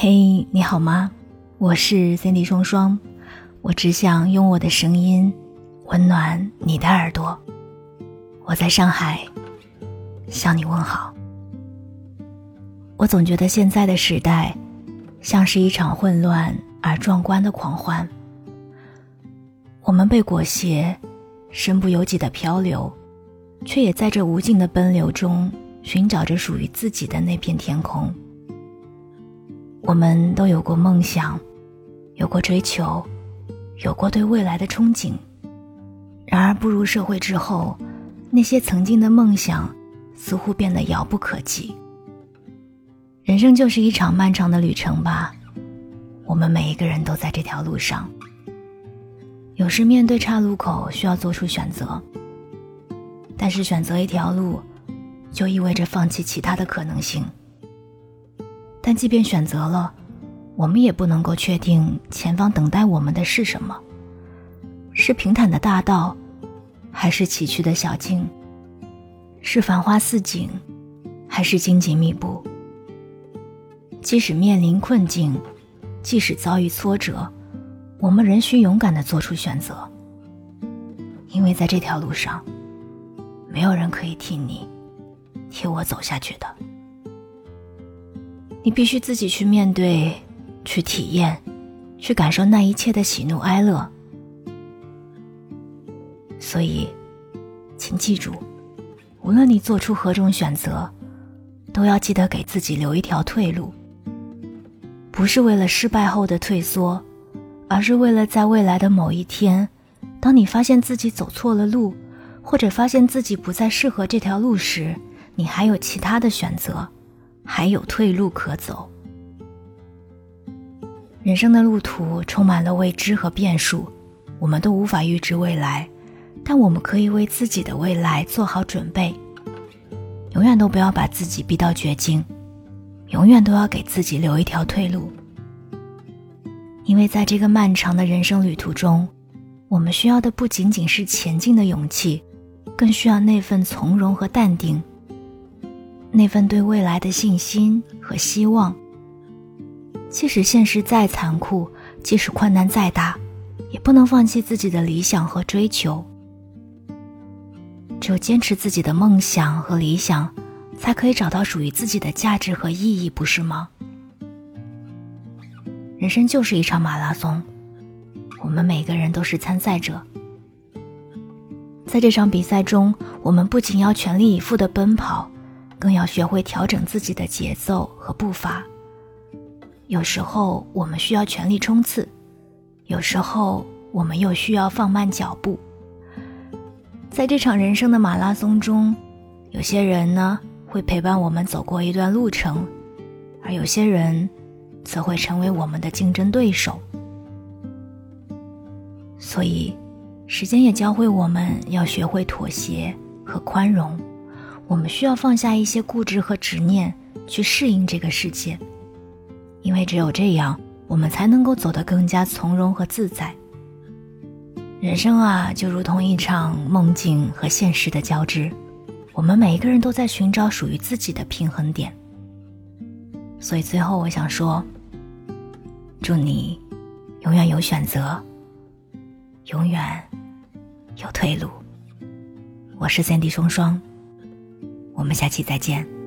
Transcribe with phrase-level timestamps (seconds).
[0.00, 1.10] 嘿，你好吗？
[1.58, 2.96] 我是 Cindy 双双，
[3.62, 5.34] 我只想用我的声音
[5.86, 7.36] 温暖你的耳朵。
[8.44, 9.26] 我在上海
[10.28, 11.12] 向你问好。
[12.96, 14.56] 我总觉得现在的时代
[15.20, 18.08] 像是一场混乱而壮观的狂欢。
[19.82, 20.96] 我们被裹挟，
[21.50, 22.88] 身不由己的漂流，
[23.64, 25.50] 却也在这无尽的奔流中
[25.82, 28.14] 寻找着属于自己的那片天空。
[29.88, 31.40] 我们都有过梦想，
[32.16, 33.02] 有过追求，
[33.78, 35.14] 有过对未来的憧憬。
[36.26, 37.74] 然而步入社会之后，
[38.30, 39.74] 那些曾经的梦想
[40.14, 41.74] 似乎变得遥不可及。
[43.22, 45.34] 人生就是一场漫长的旅程吧，
[46.26, 48.06] 我们每一个人都在这条路上。
[49.54, 51.98] 有时面对岔路口需要做出选择，
[53.38, 54.60] 但是选择一条路，
[55.32, 57.24] 就意味着放弃其他的可能性。
[58.88, 59.92] 但即便选择了，
[60.56, 63.78] 我们也不能够确定前方等待我们的是什么，
[64.94, 66.16] 是平坦的大道，
[66.90, 68.26] 还是崎岖的小径？
[69.42, 70.48] 是繁花似锦，
[71.28, 72.42] 还是荆棘密布？
[74.00, 75.38] 即使面临困境，
[76.02, 77.30] 即使遭遇挫折，
[77.98, 79.86] 我们仍需勇敢的做出选择，
[81.28, 82.42] 因为在这条路上，
[83.52, 84.66] 没有人可以替你，
[85.50, 86.46] 替我走下去的。
[88.68, 90.12] 你必须自己去面对，
[90.62, 91.42] 去体验，
[91.96, 93.90] 去感受那一切的喜怒哀乐。
[96.38, 96.86] 所以，
[97.78, 98.34] 请记住，
[99.22, 100.86] 无论你做出何种选择，
[101.72, 103.72] 都要记得给自己留一条退路。
[105.10, 107.02] 不是为了失败后的退缩，
[107.68, 109.66] 而是为了在未来的某一天，
[110.20, 111.94] 当你发现自己走错了路，
[112.42, 114.94] 或者发现自己不再适合这条路时，
[115.36, 116.86] 你还有其他的选择。
[117.50, 118.86] 还有退路可走。
[121.22, 123.90] 人生的路途充满了未知和变数，
[124.38, 125.88] 我们都无法预知未来，
[126.44, 129.14] 但我们可以为自己的未来做好准备。
[130.34, 132.22] 永远都不要把自己逼到绝境，
[133.08, 135.10] 永远都要给自己留一条退路。
[136.84, 139.08] 因为在这个漫长的人生旅途中，
[139.68, 142.22] 我们需要的不仅仅是前进的勇气，
[142.76, 144.80] 更需要那份从容和淡定。
[146.10, 148.74] 那份对未来的信心和希望，
[150.08, 151.70] 即使现实再残酷，
[152.02, 153.16] 即使困难再大，
[153.70, 156.04] 也不能放弃自己的理想和追求。
[158.00, 160.32] 只有坚持自己的梦想和理想，
[160.78, 163.68] 才可以找到属于自己的价值和意义，不是吗？
[165.98, 167.42] 人生就是一场马拉松，
[168.40, 170.00] 我们每个人都是参赛者。
[171.86, 175.30] 在这场比赛中，我们不仅要全力以赴的奔跑。
[175.78, 178.64] 更要学会调整自己的节奏和步伐。
[179.86, 182.06] 有时候我们需要全力冲刺，
[182.86, 185.58] 有时候我们又需要放慢脚步。
[187.10, 188.94] 在这场人生的马拉松中，
[189.50, 192.66] 有些人呢会陪伴我们走过一段路程，
[193.42, 194.28] 而有些人
[194.84, 196.78] 则会成为我们的竞争对手。
[199.18, 199.74] 所以，
[200.26, 202.94] 时间也教会我们要学会妥协
[203.24, 203.98] 和宽容。
[204.68, 206.92] 我们需要放下一些固执和执念，
[207.26, 208.56] 去适应这个世界，
[209.62, 213.34] 因为只有这样，我们才能够走得更加从容和自在。
[214.78, 218.52] 人生啊，就如同一场梦境和现实的交织，
[219.14, 221.90] 我们每一个人都在寻找属于自己的平衡点。
[223.40, 224.62] 所以最后，我想说，
[226.02, 226.60] 祝你
[227.22, 228.22] 永远有选择，
[229.46, 229.82] 永远
[231.02, 231.48] 有退路。
[232.76, 233.80] 我是三 D 双双。
[234.98, 235.97] 我们下期再见。